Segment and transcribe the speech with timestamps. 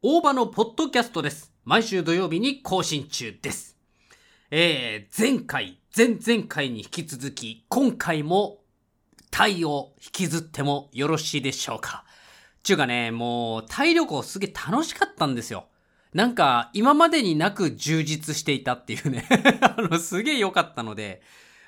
[0.00, 1.52] 大場のポッドキャストです。
[1.64, 3.76] 毎週土曜日に更新中です。
[4.48, 8.58] えー、前回、前々回に引き続き、今回も、
[9.32, 12.04] タイを引きずってもよろしいでしょうか。
[12.62, 15.66] ちゅうかね、もう、タイ旅行すげえ楽しかったんですよ。
[16.14, 19.26] なんか、今までになく充実していたっていうね。
[19.62, 21.22] あの、すげえ良かったので、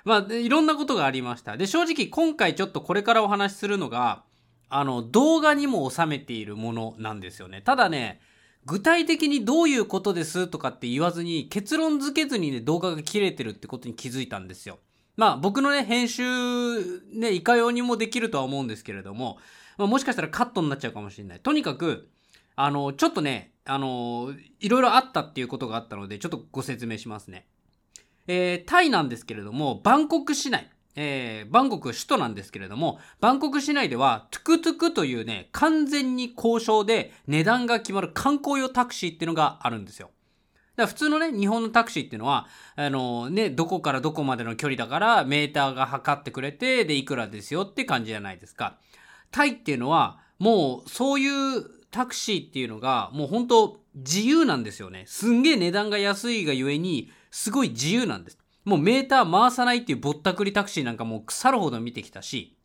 [0.05, 1.57] まあ、いろんなことがありました。
[1.57, 4.23] で、正直今回ちょっとこれからお話しするのが、
[4.71, 7.61] あの、動画にも収めているものなんですよね。
[7.61, 8.21] ただね、
[8.65, 14.79] 具体的にどういうことですとかって言わずに、結論付けずにね、動画が切れてるってことに気づいたんですよ。
[15.17, 16.23] まあ、僕のね、編集、
[17.13, 19.39] ね、いかようにもできるとは思うんですけれども、
[19.77, 21.41] まあ、もしかしたらカットになっちゃうかもしれない。
[21.41, 22.09] とにかく、
[22.55, 27.47] あの、ちょっとね、あの、いろいろあったっていうことがあったので、ちょっとご説明しますね。
[28.27, 40.11] えー、タイなんですけれども、バンコク市内、えー、バンコク首都なんですけれども、バンコク市内では、トゥクトゥクというね、完全に交渉で値段が決まる観光用タクシーっていうのがあるんですよ。
[40.77, 48.79] だから普通のね、日本のタクシーっていうのは、あのね、どこからどこまでの距離だから、メーターが測ってくれて、で、いくらですよって感じじゃないですか。
[49.31, 55.05] タイっていうのは、もう、そういうタクシーっていうのが、もう本当自由なんですよね。
[55.07, 58.39] すんげえ値段が安いがゆえに、すごい自由なんです。
[58.71, 62.57] もうメーター回さないっていうぼったくりタクシーなんかもう腐るほど見てきたし、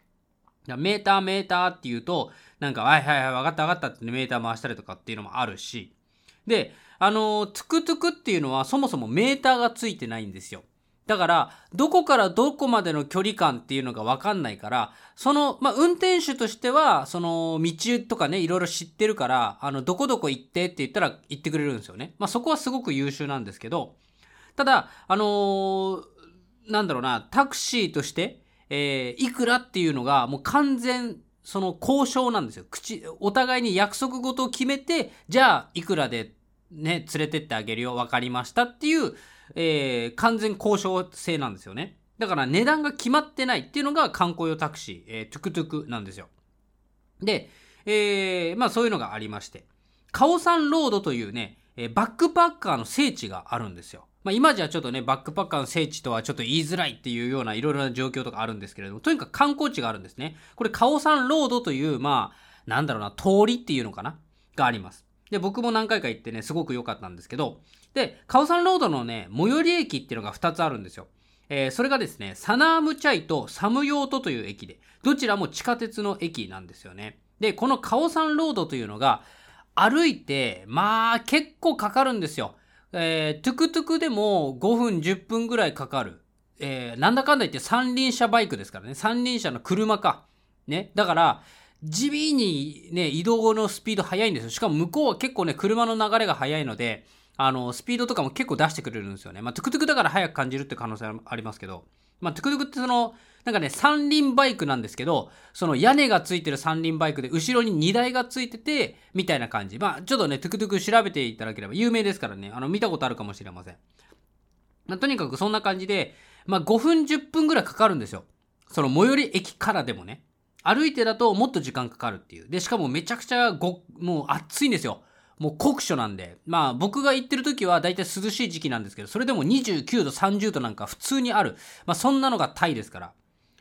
[0.68, 5.96] メーターメーターっていうと、なんか、はいはいはい、わかったわかったって、メーター回したりとかっていうのもあるし、
[6.46, 10.64] で、あの、トゥクトゥクっていうのはそもそもメーターがついてないんですよ。
[11.08, 17.74] だから、どこからどこまでの距離感っていうのがわかんないから、その、まあ、運転手としては、その、道
[18.08, 22.16] とかね、いろいろ知ってるから、あの、どこどこ行ってって言ったら行ってくれるんですよね。
[22.20, 23.98] まあ、そこはすごく優秀なんですけど、
[24.56, 26.16] ただ、あのー
[26.68, 32.66] なんだろうな、タクシーとして、えー、いくらっていうのが、もう完全、その交渉なんですよ。
[32.70, 36.34] 口、お互いに約束事を決めて、じゃあ、いくらで、
[36.72, 39.14] ね、連れてってあげるよ、わかりましたっていう、
[39.54, 42.00] えー、完全交渉制なんですよね。
[42.18, 46.30] だから値段が決まってないっていうのが観光用タクシー、えー、トゥクトゥクなんですよ。
[47.22, 47.52] で、
[47.86, 49.68] えー、まあそういうのがありまして、
[50.12, 54.08] カオサンロードというね、えー、バックパッカーの聖地があるんですよ。
[54.26, 60.36] まあ今じゃちょっとね、バックパッカーの聖地とはちょっと言いづらいっていうようないろいろな状況とかあるんですけれども、とにかく観光地があるんですね。
[60.56, 64.18] これカオサンロードという、まあ、なんだろうな、通りっていうのかな？
[64.56, 65.06] があります。
[65.30, 67.62] で、僕も何回か行ってね、すごく良かったんですけど、
[67.94, 71.06] で、カオサンロードのね、最寄り駅っていうのが2つあるんですよ。
[71.50, 77.20] えー、それがですね、サナームチャイとサムヨートという駅で、どちらも地下鉄の駅なんですよね。
[77.40, 79.22] で、このカオサンロードというのが、
[79.76, 82.56] 歩いて、まあ、結構かかるんですよ。
[82.98, 86.22] えー、トゥクトゥクでも5分、10分ぐらいかかる。
[86.60, 88.96] えー、なんだかんだ言って三輪車バイクですからね。
[88.96, 90.26] 三輪車の車か。
[90.66, 90.92] ね。
[90.96, 91.44] だから、
[91.84, 94.50] 地味にね、移動のスピード速いんですよ。
[94.50, 97.06] しかも向こうは結構ね、車の流れが速いので、
[97.36, 99.42] あの、スピードとかも結構出してくれるんですよね。
[99.42, 101.84] まあ、トゥクトゥクだから速く感じるって可能性ありますけど、
[102.22, 103.16] まあ、トゥクトゥクってその、
[103.46, 109.78] なんかね、三輪バイクなんですけど、その屋根がついてる三輪バイクで、後ろに荷台がついてて、みたいな感じ。
[109.78, 113.78] まあ、ちょっとね、トゥクトゥク調べていただければ、有名ですからね、あの、見たことあるかもしれません。
[114.88, 116.16] まあ、とにかくそんな感じで、
[116.46, 118.26] まあ、5分10分ぐらいかかるんですよ。
[118.72, 120.24] その最寄り駅からでもね。
[120.64, 122.50] 歩いてだともっと時間かかるっていう。
[122.50, 125.04] で、しかもめちゃくちゃご、もう暑いんですよ。
[125.38, 126.38] もう酷暑なんで。
[126.46, 131.56] まあ僕が行ってる時は大体涼しい時期なんですけど、それでも29度、30度なんか普通にある。
[131.86, 133.14] まあそんなのがタイですから。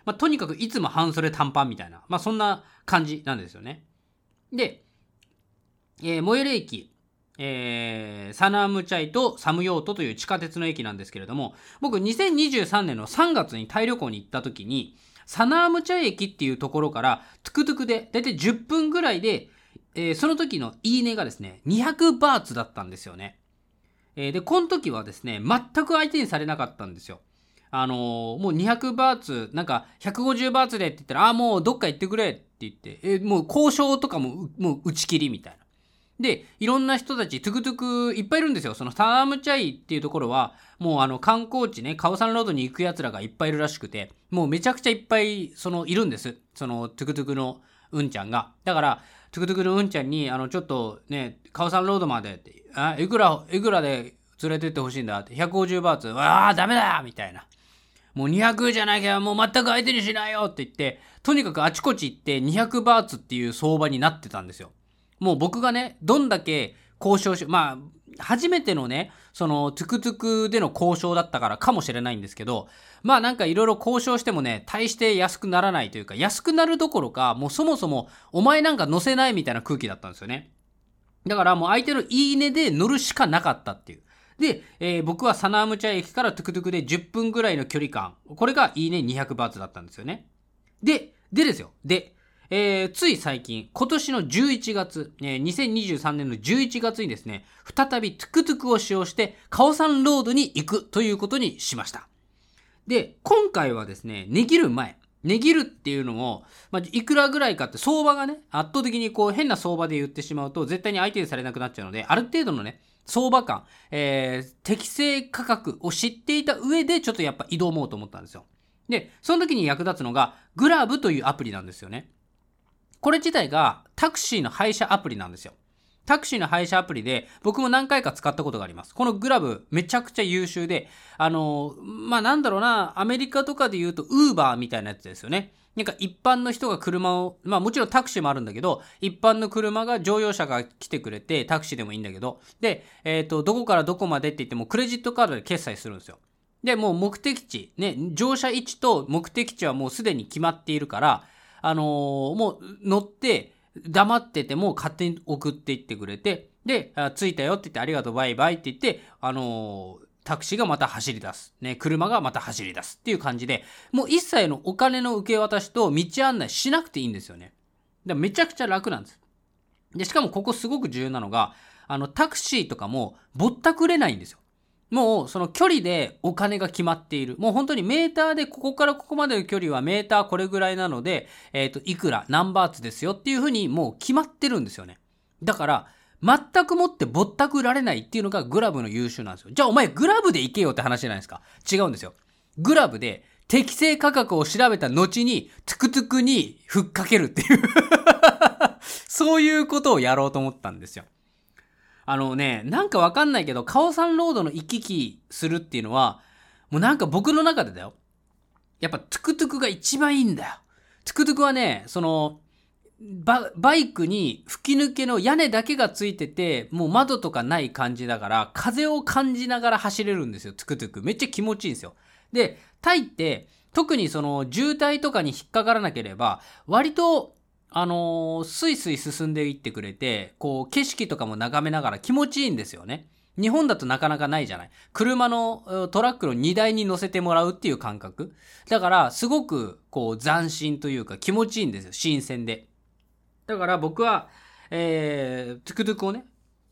[0.05, 2.03] まあとにかくいつも半袖短パンみたいな。
[2.09, 3.85] まあそんな感じなんですよね。
[4.53, 4.85] で、
[6.03, 6.95] えー、最寄り駅、
[7.39, 14.97] えー、サナームチャイとサムヨートという地下鉄の駅なんですけれども、僕2023年の3月にタイ旅行に行った時に、
[15.27, 19.49] サナームチャイ駅っていうところからトゥクトゥクでだいたい10分ぐらいで、
[19.95, 23.39] えー、その時のいいねがですね、200バーツだったんですよね。
[24.17, 27.21] えー、で、この時はですね、全く相手にされなかったんですよ。
[27.71, 27.99] あのー、
[28.41, 35.65] もう200バーツ、なんか150バーツでって言ったら、あ、もうどっか行ってくれって言って、えー、もう交渉とかも、もう打ち切りみたいな。
[36.21, 38.75] で、いろんな人たち、トゥクトゥクいっぱいいるんですよ。
[38.75, 46.37] そのサナームチャイっていうところは、もうあの観光地ね、カオサンロードに行く奴らがいっぱいいるらしくて、もうめちゃくちゃいっぱい、その、いるんです。
[46.55, 47.61] その、トゥクトゥクの
[47.91, 48.53] 運ちゃんが。
[48.65, 49.03] だから、
[49.35, 57.45] トゥクトゥクの運ちゃんに、あの、ちょっとね、カオサンロードまでって、あ、いくら、いくらで連れてってほしいんだって、150バーツ、わあ、ダメだみたいな。
[58.15, 64.71] もう200じゃなきゃもう全く相手にしないよって言って、とにかくあちこち行って200バーツっていう相場になってたんですよ。
[65.19, 72.69] もう僕がね、どんだけ交渉し、まあ、初めてのね、その、トゥクトゥクでの交渉だったからかもしれないんですけど、
[73.05, 80.51] まあなんかいろいろ交渉してもね、大して安くならないというか、安くなるどころか、もうそもそも、お前なんか乗せないみたいな空気だったんですよね。
[81.27, 84.03] だからもう相手の言い値で乗るしかなかったっていう。
[84.39, 88.15] で、えー、僕はサナームチャイ駅からトゥクトゥクで10分ぐらいの距離感。
[88.25, 90.27] これが言い値200バーツだったんですよね。
[90.83, 91.73] で、でですよ。
[91.85, 92.15] で、
[92.49, 97.45] えー、つい最近、今年の11月、えー、2023年の11月にですね、
[97.77, 102.09] 再びトゥクトゥクを使用して、カオサンロードに行くということにしました。
[102.87, 118.45] で、今回はですね、値切る前、値切るっていうのを、まあ、いくらぐらいかって相場がね、圧倒的にこう変な相場で言ってしまうと絶対に相手にされなくなっちゃうので、ある程度のね、相場感、えー、適正価格を知っていた上でちょっとやっぱ挑もうと思ったんですよ。
[118.89, 122.11] で、その時に役立つのが、グラブというアプリなんですよね。
[123.01, 125.55] これ自体がタクシーの配車アプリなんですよ。
[126.07, 128.95] タクシーの配車アプリで僕も何回か使ったことがあります。
[128.95, 135.53] このグラブめちゃくちゃ優秀で、あの、まあ、なんだろうな、アメリカとかで言うとウーバーみたいなやつですよね。
[135.77, 146.19] なんか一般の人が車を、まあもちろんタクシーもあるんだけど、一般の車が乗用車が来てくれて、タクシーでもいいんだけど、で、えっ、ー、と、どこからどこまでって言ってもクレジットカードで決済するんですよ。
[146.63, 151.25] で、もう目的地、ね、乗車位置と目的地はもうすでに決まっているから、
[151.61, 161.55] あのー、もう乗って、黙ってても勝手に送っていってくれて、で、着いたよって言ってありがとうバイバイって言って、あのー、タクシーがまた走り出す。
[161.61, 163.63] ね、車がまた走り出すっていう感じで、
[163.93, 167.53] もう一切のお金の受け渡しと道案内しなくていいんですよね。
[168.07, 169.21] だめちゃくちゃ楽なんです。
[169.95, 171.55] で、しかもここすごく重要なのが、
[171.87, 174.39] あの、タクシーとかもぼったくれないんですよ。
[174.95, 177.35] もうその距離でお金が決まっている。
[177.39, 184.99] もう本当にメーターでここからここまでの距離はメーターこれぐらいなので、えっ、ー、と、いくら、何バーツですよっていうふうにもう決まってるんですよね。
[185.43, 185.87] だから、
[186.23, 189.51] 全くもってぼったくられないっていうのがグラブの優秀なんですよ。
[189.53, 191.43] じゃあお前グラブで行けよって話じゃないですか。
[191.71, 192.15] 違うんですよ。
[192.57, 197.63] グラブで適正価格を調べた後に、トゥクトゥクにふっかけるっていう
[199.09, 201.05] そういうことをやろうと思ったんですよ。
[202.07, 206.21] あのね、なんかわかんないけど、カオサンロードの行き来するっていうのは、
[206.71, 207.95] もうなんか僕の中でだよ。
[208.81, 210.51] やっぱトゥクトゥクが一番いいんだよ。
[211.05, 212.41] トゥクトゥクはね、その、
[213.01, 221.03] ババイクに吹き抜けの屋根だけがついてて、もう窓とかない感じだから、風を感じながら走れるんですよ、トゥクトゥク。
[221.03, 221.95] めっちゃ気持ちいいんですよ。
[222.33, 227.35] で、タイって、特にその渋滞とかに引っかからなければ、割と
[227.77, 233.09] あのー、スイスイ進んでいってくれて、こう、景色とかも眺めながら気持ちいいんですよね。
[233.37, 234.71] 日本だとなかなかないじゃない。
[234.93, 238.33] 車のトラックの荷台に乗せてもらうっていう感覚。
[238.69, 241.93] だから、すごく、こう、斬新というか気持ちいいんですよ。
[241.93, 242.69] 新鮮で。
[243.47, 244.29] だから僕は、
[244.71, 246.27] えー、トゥクトゥクをね、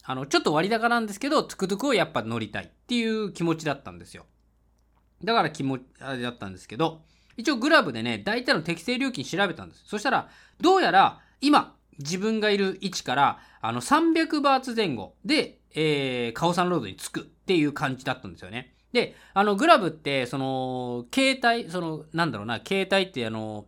[0.05, 4.26] あの、ちょっと割高なんですけど、トゥクトゥクをやっぱ乗りたいっていう気持ちだったんですよ。
[5.25, 7.02] だから気持ち、あれだったんですけど、
[7.37, 9.82] 一応グラブでね、大体の適正料金調べたんです。
[9.87, 10.29] そしたら、
[10.61, 18.75] どうやら今、自分がいる位置から、あの、300バーツ前後で、えー、カオサンロードに着くっていう感じだったんですよね。
[18.93, 23.67] で、あの、グラブって、その、携帯、その、なんだろうな、携帯ってあの、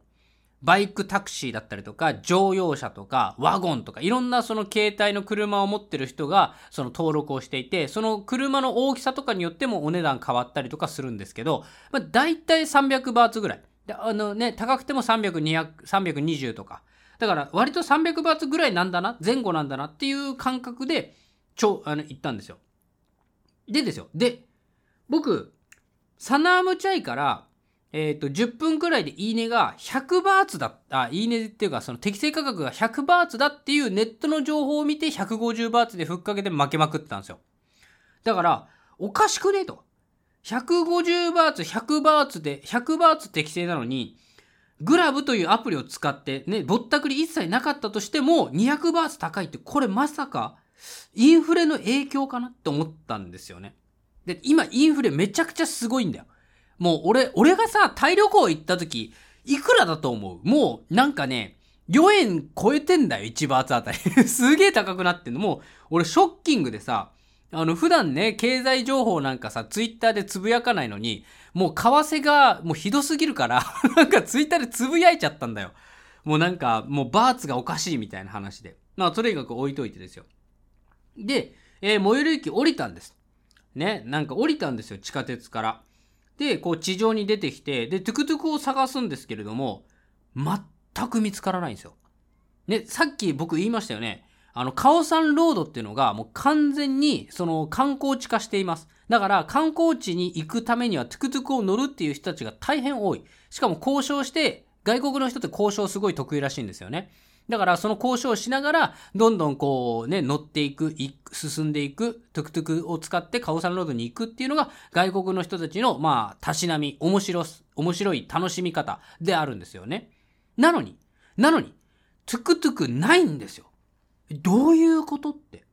[0.65, 13.63] バイクタクシーだったりとか、乗用車とか、ワゴンとか、いろんなその携帯の車を持ってる人が、その登録をしていて、その車の大きさとかによってもお値段変わったりとかするんですけど、まあ、大体300バーツぐらい。
[13.87, 16.83] であのね、高くても300、200、320とか。
[17.19, 21.15] だから、割と300バーツぐらいなんだな、前後なんだなっていう感覚で、
[21.57, 22.57] ちょ、あの、行ったんですよ。
[23.69, 24.09] でですよ。
[24.15, 24.47] で、
[25.11, 25.53] 僕、
[26.17, 27.45] サナームチャイから、
[27.97, 37.39] えっ、ー、と、10分くらいでいいねが100バーツだった、いいねっていうか、その適正価格が100バーツだっていうネットの情報を見て150バーツでふっかけて負けまくったんですよ。
[38.25, 39.85] だから、おかしくねえと。
[40.43, 44.17] 150バーツ、100バーツで、100バーツ適正なのに、
[44.81, 50.57] グラブというアプリを使って、ね、ぼったくり一切なかったとしても、200バーツ高いって、これまさか、
[51.15, 53.77] インフレの影響かなって思ったんですよね。
[54.27, 56.25] で、今、インフレめちゃくちゃすごいんだよ。
[56.79, 59.13] もう俺、俺がさ、タイ旅行行った時、
[59.45, 60.49] いくらだと思う？
[60.49, 61.57] もう、なんかね、
[61.91, 63.99] 4円超えてんだよ、1バーツあたり。
[64.27, 65.41] すげえ高くなってんの。
[65.41, 67.11] もう、俺ショッキングでさ、
[67.51, 73.63] あの、普段ね、経済情報なんかさ、ツイッターでつぶやかないのに、もう為替がもうひどすぎるから
[73.97, 75.73] なんかツイッターでつぶやいちゃったんだよ。
[76.25, 78.77] もうなんか、もうバーツがおかしいみたいな話で。
[78.97, 80.25] まあ、とにかく置いといてですよ。
[81.17, 83.15] で、えー、最寄り駅降りたんです。
[83.75, 85.83] ね、なんか降りたんですよ、地下鉄から。
[86.39, 89.85] で、こう地上に出てきて、で、トゥクトゥクを探すんですけれども、
[90.37, 91.95] 全く見つからないんですよ。
[92.67, 94.25] ね、さっき僕言いましたよね。
[94.53, 98.89] あの、カオサンロードっていうのがもう完全にその観光地化しています。
[99.09, 103.25] だから観光地に行くためにはトゥクトゥクを乗るっていう人たちが大変多い。
[103.51, 107.11] しかも交渉して、外国の人って交渉すごい得意らしいんですよね。
[107.49, 110.95] だからその交渉をしながら、どんどんこうね、乗っていく、
[111.33, 120.11] 進んでいく、トゥクトゥクを使ってカオサンロードに行くっていうのが、外国の人たちの、まあ、たしなみ、面白す、面白い楽しみ方であるんですよね。
[120.57, 120.97] なのに、
[121.37, 121.75] なのに、
[122.25, 123.67] トゥクトゥクないんですよ。
[124.31, 125.65] どういうことって。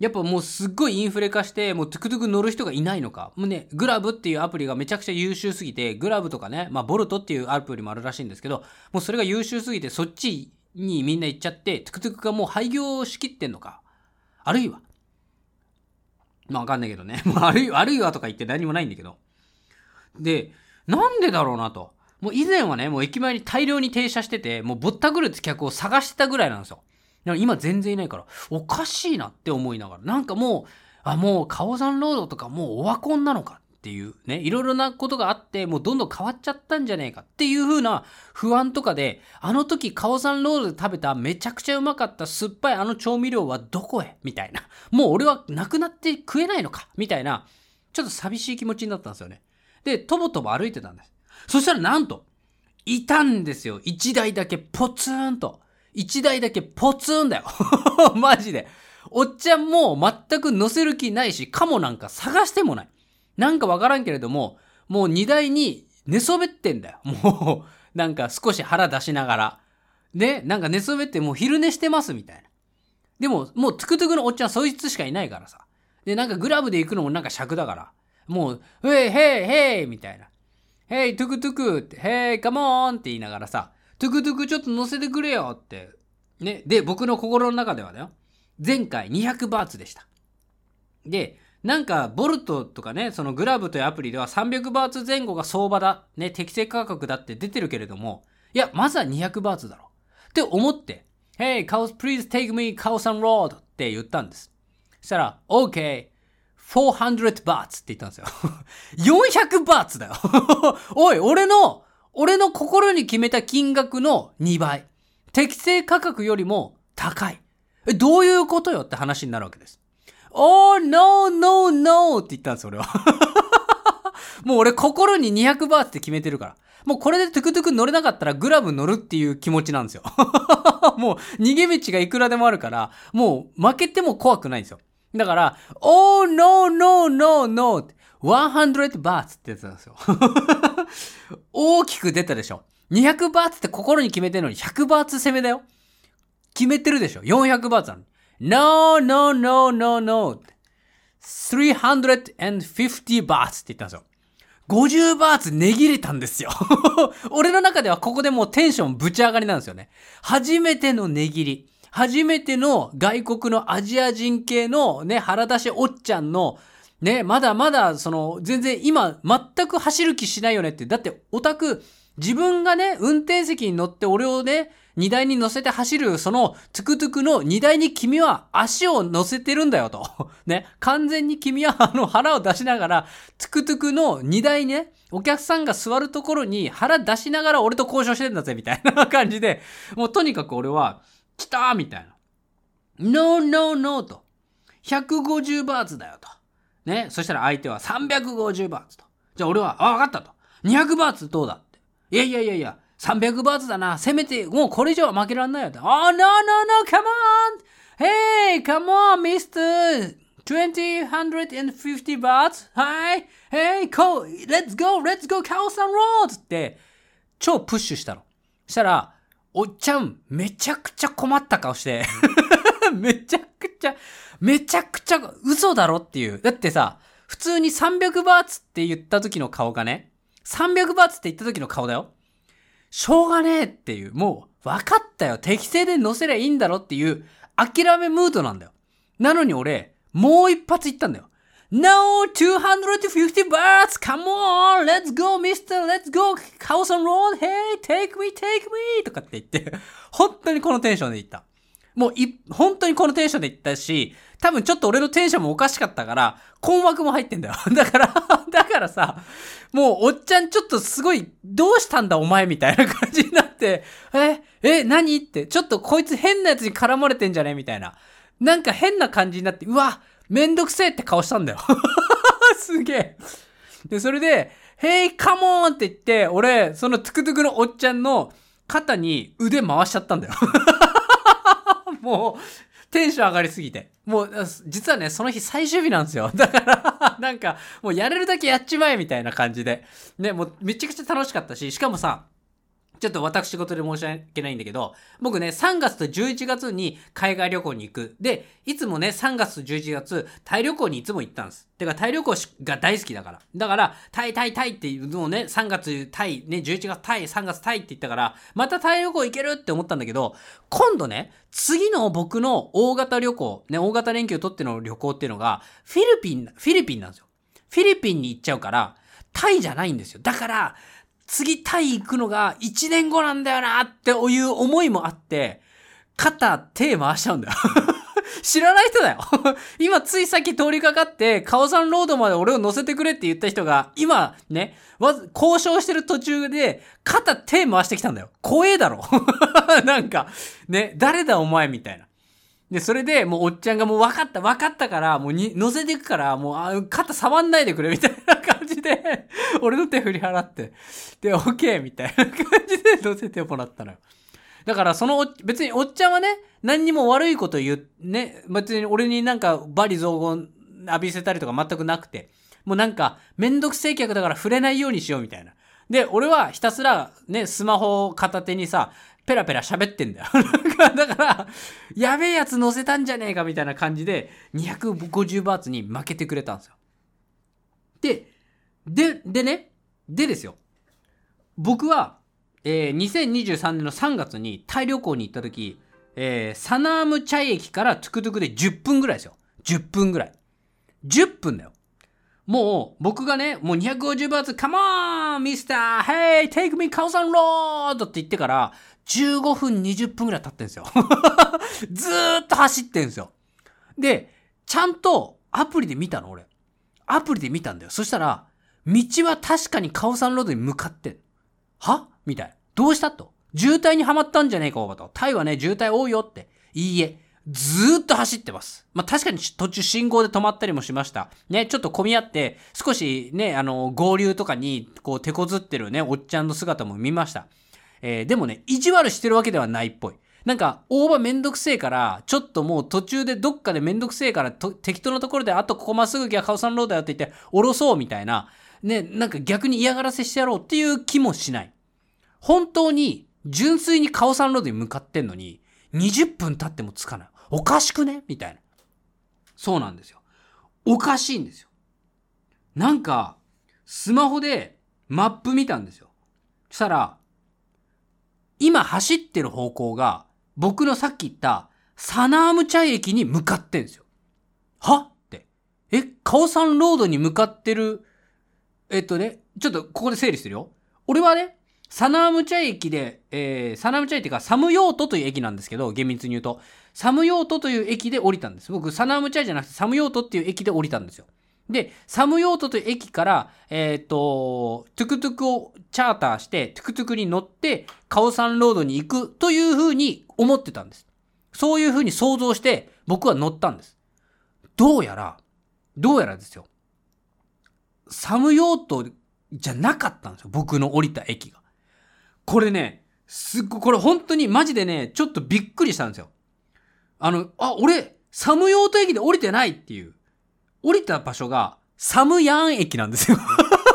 [0.00, 3.32] やっぱもうすっごいインフレ化して、もうトゥクトゥク乗る人がいないのか。
[3.36, 13.80] もうね、グラブっていうアプリがめちゃくちゃ優秀すぎて、グラブとかね、まあボルトっていうアプリもあるらしいんですけど、もうそれが優秀すぎてそっちにみんな行っちゃって、トゥクトゥクがもう廃業しきってんのか。
[14.44, 14.80] あるいは。
[16.48, 17.22] まあわかんないけどね。
[17.26, 19.18] まああるいは、あるいはとか言って何もないんだけど。
[20.18, 20.52] で、
[20.86, 21.94] なんでだろうなと。
[22.20, 26.82] もう以前はね、もう駅前に大量に停車してて、もうぼったくるって客を探してたぐらいなんですよ。
[27.36, 30.64] 今全然いないから、おかしいなって思いながら、なんかもう、
[31.02, 44.18] あ、もう、カオザンロードとかもうオワコンなのかっていうね、いろいろなことがあって、もうどんどん変わっちゃったんじゃねえかっていう風な不安とかで、あの時カオザンロードで食べためちゃくちゃうまかった酸っぱいあの調味料はどこへ？
[44.22, 44.68] みたいな。
[44.90, 46.88] もう俺はなくなって食えないのか？
[46.98, 47.46] みたいな、
[47.94, 49.40] ちょっと寂しい気持ちになったんですよね。
[49.82, 51.12] で、とぼとぼ歩いてたんです。
[51.48, 52.26] そしたらなんと、
[52.84, 53.80] いたんですよ。
[53.84, 55.60] 一台だけポツンと。
[55.94, 57.44] 一台だけポツンだよ。
[58.14, 58.68] マジで。
[59.10, 62.88] おっちゃんもう全く乗せる気ないし、カモなんか探してもない。
[63.40, 67.00] なんかわからんけれども、もう荷台に寝そべってんだよ。
[67.24, 69.60] もう、なんか少し腹出しながら。
[70.14, 72.42] で、なんか寝そべってもう昼寝してますみたいな。
[73.18, 75.66] でも、もうトゥクトゥクのおっちゃんそいつしかいないからさ。
[76.04, 77.92] で、なんかグラブで行くのもなんか癪だから。
[78.26, 80.28] もう、 hey hey hey みたいな。
[80.88, 85.90] hey、トゥクトゥクって、 hey、come on って言いながらさ、トゥクトゥクちょっと乗せてくれよって。
[86.40, 86.62] ね。
[86.66, 88.10] で、僕の心の中ではだよ。
[88.64, 90.06] 前回200バーツでした。
[91.06, 98.24] で、なんか、ボルトとかね、そのグラブというアプリでは300バーツ前後が相場だ、ね、適正価格だって出てるけれども、
[98.54, 99.90] いや、まずは200バーツだろ。
[100.30, 101.06] って思って、
[101.38, 104.52] Hey, cows, please take me Kaosan Road って言ったんです。
[105.00, 106.08] そしたら、OK,
[106.68, 108.26] 400バーツって言ったんですよ。
[109.16, 110.12] 400バーツだよ
[110.94, 114.86] おい、俺の俺の心に決めた金額の2倍。
[115.32, 117.40] 適正価格よりも高い。
[117.86, 119.80] え、どういうことよって話になるわけです。
[120.30, 122.18] Oh, no, no, no!
[122.18, 122.86] って言ったんです、俺は。
[124.44, 126.56] もう俺心に200バーツって決めてるから。
[126.84, 130.02] もうこれでトゥクトゥク乗れなかったらグラブ乗るっていう気持ちなんですよ。
[130.96, 134.78] もう逃げ道がいくらでもあるから、もう負けても怖くないんですよ。
[135.14, 137.88] だから、Oh, no, no, no, no!
[138.22, 139.96] 100バーツってやつなんですよ。
[141.52, 142.62] 大きく出たでしょ。
[142.90, 145.62] 200バーツって心に決めてるのに100バーツ攻めだよ。
[146.54, 147.22] 決めてるでしょ。
[147.22, 148.06] 400バーツなのに。
[148.40, 150.40] No, no, no, no, no.
[151.22, 154.04] 350バーツって言ったんですよ。
[154.68, 156.50] 50バーツ値切れたんですよ。
[157.30, 159.90] 俺の中ではここでもうテンションぶち上がりなんですよね。
[160.22, 161.68] 初めての値切り。
[161.90, 166.58] 初めての外国のアジア人系のね、腹出しおっちゃんの
[167.02, 170.86] ね、まだまだ、その、全然今、全く走る気しないよねって。
[170.86, 171.82] だって、オタク、
[172.16, 174.70] 自分がね、運転席に乗って俺をね、
[175.00, 180.30] 荷台に乗せて走る、その、トゥクトゥクの荷台に君は足を乗せてるんだよと。
[180.44, 180.66] ね。
[180.78, 183.06] 完全に君は、あの、腹を出しながら、
[183.38, 189.62] トゥクトゥクの荷台ね、お客さんが座るところに腹出しながら俺と交渉してんだぜ、みたいな感じで、
[189.96, 191.00] もうとにかく俺は、
[191.38, 192.14] 来たーみたいな。
[192.98, 194.22] No, no, no と。
[194.84, 196.28] 150バーツだよと。
[196.84, 197.06] ね。
[197.08, 199.04] そしたら相手は350バーツと。
[199.34, 200.32] じゃあ俺は、あ、わかったと。
[200.64, 201.80] 200バーツどうだって。
[202.10, 203.96] いやいやいやいや、300バーツだな。
[203.96, 205.78] せめて、もうこれ以上は負けらんないよと。
[205.78, 207.64] Oh, no, no, no, come on!
[207.98, 210.16] Hey, come on, mister!
[210.44, 212.68] 2050 baht?
[212.74, 214.26] はい Hey, go!
[214.46, 215.00] Let's go!
[215.00, 215.42] Let's go!
[215.42, 216.78] カオサンロードって、
[217.38, 218.22] 超プッシュしたの。
[218.66, 219.14] したら、
[219.54, 222.04] おっちゃん、めちゃくちゃ困った顔して
[222.92, 223.96] めちゃくちゃ、
[224.40, 226.38] めちゃくちゃ嘘だろっていう。
[226.38, 230.12] だってさ、普通に300バーツって言った時の顔がね、
[230.44, 232.12] 300バーツって言った時の顔だよ。
[232.90, 235.38] しょうがねえっていう、もう、分かったよ。
[235.38, 237.24] 適正で乗せりゃいいんだろっていう、
[237.56, 238.72] 諦めムードなんだよ。
[239.18, 241.30] なのに俺、もう一発言ったんだよ。
[241.72, 243.96] No, 250 baht!
[244.00, 244.84] Come on!
[244.84, 245.86] Let's go, mister!
[245.86, 246.34] Let's go!
[246.58, 247.38] House on road!
[247.38, 249.04] Hey, take me, take me!
[249.04, 249.72] とかって言って、
[250.10, 251.44] 本当にこのテンションで言った。
[252.00, 257.54] もうい、本当にこのテンションで言ったし、多分ちょっと俺のテンションもおかしかったから、困惑も入ってんだよ。
[257.76, 258.14] だから、
[258.50, 259.18] だからさ、
[259.70, 267.94] もうおっちゃんちょっとすごい、どうしたんだお前みたいな感じになって、え、え、何って、ちょっとこいつ変なやつに絡まれてんじゃねみたいな。
[268.40, 271.58] なんか変な感じになって、うわ、めんどくせえって顔したんだよ。
[272.56, 273.16] すげえ。
[273.90, 275.74] で、それで、Hey, come on!
[275.74, 278.32] って言って、俺、そのトゥクトゥクのおっちゃんの
[278.66, 280.34] 肩に腕回しちゃったんだよ。
[282.00, 283.90] もう、テンション上がりすぎて。
[284.04, 284.30] もう、
[284.66, 286.30] 実はね、その日最終日なんですよ。
[286.34, 289.84] だからなんか、もうやれるだけやっちまえみたいな感じで。
[290.18, 292.24] ね、もうめちゃくちゃ楽しかったし、しかもさ、
[293.00, 298.16] ちょっと私事で申し訳ないんだけど、僕ね、3月と11月に海外旅行に行く。
[298.20, 301.66] で、いつもね、3月と11月、タイ旅行にいつも行ったんです。
[301.78, 303.40] てか、タイ旅行が大好きだから。
[303.56, 310.36] だから、タイ、タイ、タイっていうのをね、3月タイ、ね、11月タイ、3月タイって言ったから、またタイ旅行行けるって思ったんだけど、
[310.68, 317.26] 今度ね、次の僕の大型旅行、ね、大型連休取っての旅行っていうのが、フィリピン、フィリピンなんですよ。
[317.70, 318.96] フィリピンに行っちゃうから、
[319.32, 320.20] タイじゃないんですよ。
[320.22, 320.76] だから、
[321.30, 325.60] 次タイ行くのが1年後なんだよなっていう思いもあって、
[326.16, 327.54] 肩手回しちゃうんだよ
[328.42, 329.18] 知らない人だよ
[329.78, 338.30] 今ついさっき通りかかって、カオサンロードまで俺を乗せてくれって言った人が、今ね、わず、交渉してる途中で、肩手回してきたんだよ。
[338.40, 339.04] 怖えだろ
[339.86, 340.26] なんか、
[340.68, 342.06] ね、誰だお前みたいな。
[342.72, 348.36] で、それで、もうおっちゃんがもう分かった、分かったから、もうに、乗せていくから、もう、あ、肩触んないでくれ、みたいな
[348.82, 349.28] で、
[349.60, 350.72] 俺の手振り払って、
[351.20, 352.34] で、オッケーみたいな感
[352.68, 353.98] じで乗せてもらったのよ。
[354.64, 356.28] だから、その別におっちゃんはね、
[356.62, 360.48] 何にも悪いこと言う、ね、別に俺になんか、バリ雑言
[360.86, 362.30] 浴びせたりとか全くなくて、
[362.64, 365.54] もうなんか、めんどくせえ客だから触れないようにしようみたいな。
[365.88, 368.92] で、俺はひたすらね、スマホを片手にさ、
[369.26, 370.26] ペラペラ喋ってんだよ。
[370.96, 371.46] だから、
[371.94, 376.74] やべえやつ乗せたんじゃねえかみたいな感じで、250バーツに負けてくれたんですよ。
[378.00, 378.29] で、
[378.94, 379.70] で、でね、
[380.08, 380.56] でですよ。
[381.56, 382.18] 僕は、
[382.64, 385.80] えー、2023年の3月にタイ旅行に行った時、
[386.16, 389.36] えー、サナームチャイ駅からトゥクトゥクで10分ぐらいですよ。
[389.64, 390.32] 10分ぐらい。
[391.06, 391.72] 10分だよ。
[392.46, 396.50] もう、僕がね、もう250バーツ、カモーンミスター !Hey!
[396.50, 398.72] Take me カオサンロードって言ってから、
[399.06, 400.84] 15分20分ぐらい経ってんですよ
[401.90, 403.32] ずーっと走ってんですよ。
[403.96, 404.34] で、
[404.66, 406.46] ちゃんとアプリで見たの俺。
[407.06, 407.90] アプリで見たんだよ。
[407.90, 408.46] そしたら、
[408.86, 411.16] 道は確かにカオサンロードに向かってん。
[411.78, 412.08] は？
[412.26, 412.54] みたいな。
[412.74, 413.32] どうしたと？
[413.56, 415.10] 渋滞にはまったんじゃねえか、おばと。
[415.12, 416.48] タイはね、渋滞多いよって。
[416.72, 417.18] いいえ。
[417.48, 418.86] ずーっと走ってます。
[418.92, 421.30] まあ、確かに途中信号で止まったりもしました。
[421.48, 427.46] ね、ちょっと混み合って、少しね、あの、合流とかに、こう、手こずってるね、おっちゃんの姿も見ました。
[428.02, 430.14] えー、でもね、意地悪してるわけではないっぽい。
[430.44, 438.48] なんか、大場めんどくせえから、ちょっともう途中でどっかでめんどくせえから、適当なところで、あとここまっすぐ行きゃカオサンロードよって言って、降ろそうみたいな、
[438.82, 441.72] ね、なんか逆に嫌がらせしてやろうっていう気もしない。
[442.40, 445.62] 本当に、純粋にカオサンロードに向かってんのに、
[445.94, 447.28] 20分経ってもつかない。
[447.50, 448.22] おかしくね？
[448.28, 448.60] みたいな。
[449.56, 450.20] そうなんですよ。
[450.84, 451.68] おかしいんですよ。
[452.74, 453.36] なんか、
[453.84, 456.10] スマホでマップ見たんですよ。
[456.70, 457.18] そしたら、
[458.58, 464.04] 今走ってる方向が、僕のさっき言った、サナームチャイ駅に向かってんですよ。
[464.78, 465.10] は？
[465.10, 465.46] って。
[465.90, 468.06] え、カオサンロードに向かってる、
[468.90, 470.68] えっとね、ちょっとここで整理するよ。
[471.06, 471.56] 俺はね、
[471.88, 476.60] サナームチャイ駅で、えー、サナームチャイっていうか、サムヨートという駅なんですけど、厳密に言うと、
[476.92, 478.70] サムヨートという駅で降りたんです。
[478.72, 481.26] 僕、サナームチャイじゃなくて、サムヨートっていう駅で降りたんですよ。
[481.68, 491.06] で、サムヨートという駅から、えっ、ー、と、トゥクトゥクをチャーターして、トゥクトゥクに乗って、カオサンロードに行くというふうに思ってたんです。
[491.52, 493.96] そういうふうに想像して、僕は乗ったんです。
[494.76, 495.36] どうやら、
[495.96, 496.66] どうやらですよ。
[498.10, 499.06] サムヨート
[499.52, 500.50] じゃなかったんですよ。
[500.52, 501.60] 僕の降りた駅が。
[502.44, 506.30] これね、すっごい、これ本当にマジでね、ちょっとびっくりしたんですよ。
[507.18, 510.14] あの、あ、俺、サムヨート駅で降りてないっていう。
[510.82, 513.36] 降りた場所がサムヤン駅なんですよ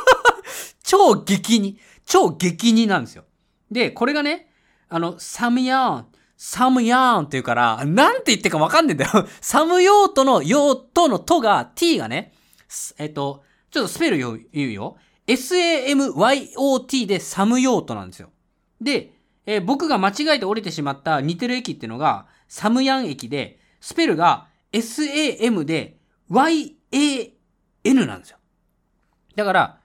[0.83, 3.25] 超激に、超激になんですよ。
[3.71, 4.51] で、これがね、
[4.87, 9.27] あの、サムヤン、サムヤンって言うから、なんて言ってかわかんねえんだよ。
[9.41, 12.33] サムヨートのヨートのとが、t がね、
[12.99, 13.43] えっと、
[13.75, 14.95] ちょっとスペル言うよ。
[15.27, 18.29] samyot でサムヨートなんですよ。
[18.79, 19.11] で、
[19.45, 25.97] えー、僕が間違えて降りてしまった似てる駅っていうのが、サムヤン駅で、スペルが sam で
[26.29, 28.37] y-a-n なんですよ。
[29.35, 29.81] だから、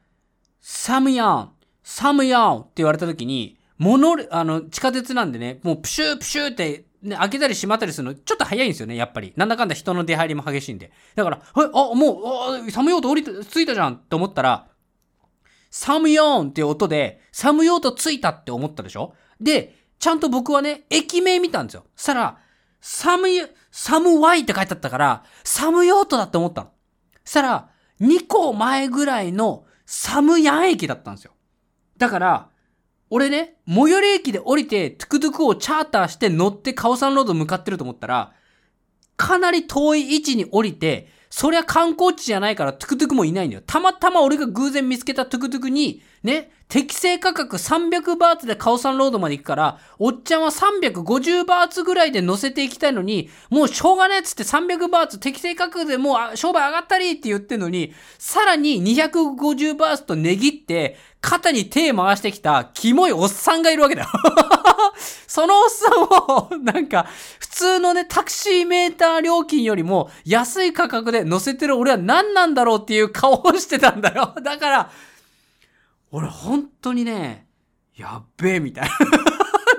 [0.61, 1.51] サムヤン、
[1.83, 9.33] サムヤンって言われた時に、モノあの、地下鉄なんでね、もうプシュープシューって、ね、開けたり閉まったりするの、ちょっと早いんですよね、やっぱり。
[9.37, 10.93] なんだかんだ人の出入りも激しいんで。
[11.15, 14.69] だから、はい、あ、もう、あ、サムヨート降りて、着いたじゃんって思ったら、
[15.71, 19.15] サムヨーンっていう音で、サムヨート着いたって思ったでしょ？
[19.41, 21.85] で、ちゃんと僕はね、駅名見たんですよ。
[21.97, 22.39] そしたら、
[22.81, 23.29] サム、
[23.71, 26.71] サムワイって書いてあったから、サムヨートだって思ったの。
[27.25, 31.33] そしたら、2個前ぐらいのサムヤン駅だったんですよ。
[31.97, 32.50] だから、
[33.11, 38.33] 俺ね、最寄り駅で降りて、トゥクトゥクをチャーターして乗ってカオサンロード向かってると思ったら、
[39.17, 43.63] かなり遠い位置に降りて、そりゃ観光地じゃないからトゥクトゥクもいないんだよ。
[43.67, 64.09] たまたま俺が偶然見つけたトゥクトゥクに、ね、適正価格300バーツでカオサンロードまで行くから、おっちゃんは350バーツぐらいで乗せていきたいのに、もうしょうがねえっつって300バーツ適正価格でもう商売上がったりって言ってんのに、さらに250バーツと値切って、肩に手回してきたキモいおっさんがいるわけだよ
[65.27, 67.07] そのおっさんを、なんか、
[67.41, 74.35] 普通のね、タクシーメーター料金よりも安い価格で乗せてる俺は何なんだろうっていう顔をしてたんだよ。
[74.43, 74.91] だから、
[76.13, 77.47] 俺本当にね、
[77.97, 78.89] やっべえみたい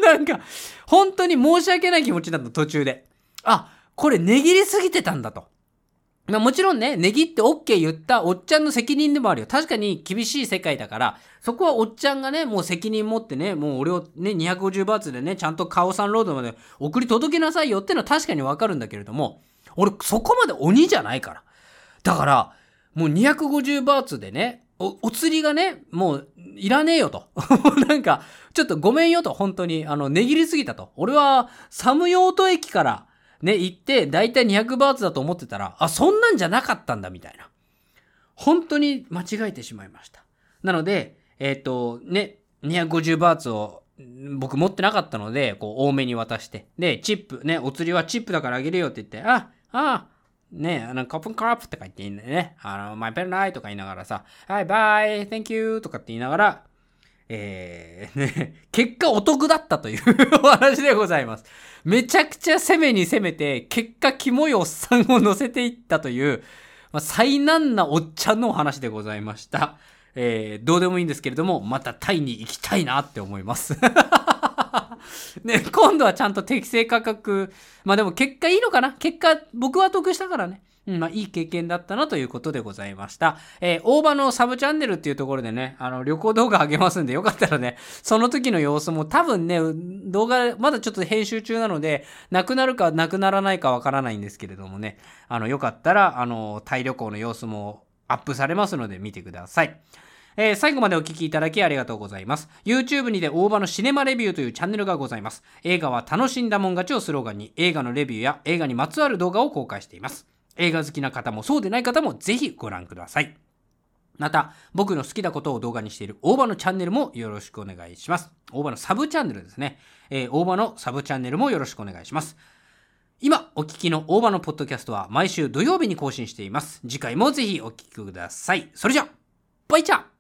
[0.02, 0.40] な なんか、
[0.88, 3.06] 本当に申し訳ない気持ちだった途中で。
[3.44, 5.46] あ、これ値切りすぎてたんだと。
[6.28, 9.48] まあもちろんね、値切って OK 言ったおっちゃんの責任でもあるよ。
[9.48, 19.42] 確かに厳しい世界だから、そこはおっちゃんがね、もう責任持ってね、もう俺をね、250バーツでね、ちゃんとカオサンロードまで送り届けなさいよってのは確かにわかるんだけれども、
[19.76, 21.44] 俺そこまで鬼じゃないから。
[22.04, 22.54] だから、
[22.94, 27.30] もう250バーツでね、お、お釣りがね、もう、いらねえよと。
[27.88, 30.92] なんか、ちょっとごめんよと、本当に、あの、値切りすぎたと。
[30.96, 33.08] 俺は、サムヨート駅から、
[33.42, 37.50] ね、行って、だいたい200バーツだと思ってたら、あ、そんなんじゃなかったんだ、みたいな。
[38.36, 40.26] 本当に間違えてしまいました。
[40.64, 43.84] なので、えっ、ー、と、ね、250バーツを
[44.38, 46.68] 僕持ってなかったので、こう多めに渡して。
[46.78, 50.08] で、チップ、ね、お釣りはチップだからあげるよって言って、あ、あ、
[50.52, 52.56] ね、あの、コップンカップとか言っていいんだよね。
[52.62, 56.64] あの、マイペルナイとか言いながらさ、はい、バイ、Thank you とかって言いながら、
[57.30, 60.02] えー、 ね、結果お得だったという
[60.44, 61.46] お話でございます。
[61.86, 66.44] めちゃくちゃ攻めに攻めて、結果キモいおっさんを乗せていったという、
[66.92, 69.78] まあ、災難なおっちゃんのお話でございました。
[70.14, 73.78] えー、どうでもいいんですけれども、またタイに行きたいなって思います。
[75.44, 77.52] ね、今度はちゃんと適正価格、
[77.84, 78.94] まあでも結果いいのかな？
[78.94, 80.62] 結果、僕は得したからね。
[80.88, 83.38] うん、まあ、いい経験だったなということでございました。
[83.62, 89.60] えー、大場のサブチャンネルっていうところでね、あの、旅行動画あげますんで、よかったらね、その時の様子も多分ね、
[90.06, 99.80] 動画、まだちょっと編集中なので、なくなるかなくならないかわからないんですけれどもね、あの、よかったら、あの、タイ旅行の様子もアップされますので見てください。
[100.38, 102.50] えー、最後までお聴きいただきありがとうございます。
[102.66, 105.44] YouTube にて大場のシネマレビューというチャンネルがございます。
[105.64, 110.28] 映画は楽しんだもん勝ちをスローガンに映画のレビューや映画にまつわる動画を公開しています。
[110.58, 113.36] 映画好きな方もそうでない方もぜひご覧ください。
[114.18, 118.32] また、僕の好きなことを動画にしている大場のチャンネルもよろしくお願いします。
[118.52, 119.80] 大場のサブチャンネルですね。
[120.10, 122.38] えー、大場のサブチャンネルもよろしくお願いします。
[123.20, 126.82] 今お聞きの大場のポッドキャストは毎週土曜日に更新しています。
[126.82, 128.70] 次回もぜひお聞きください。
[128.74, 129.08] それじゃ、
[129.68, 130.02] バイチャー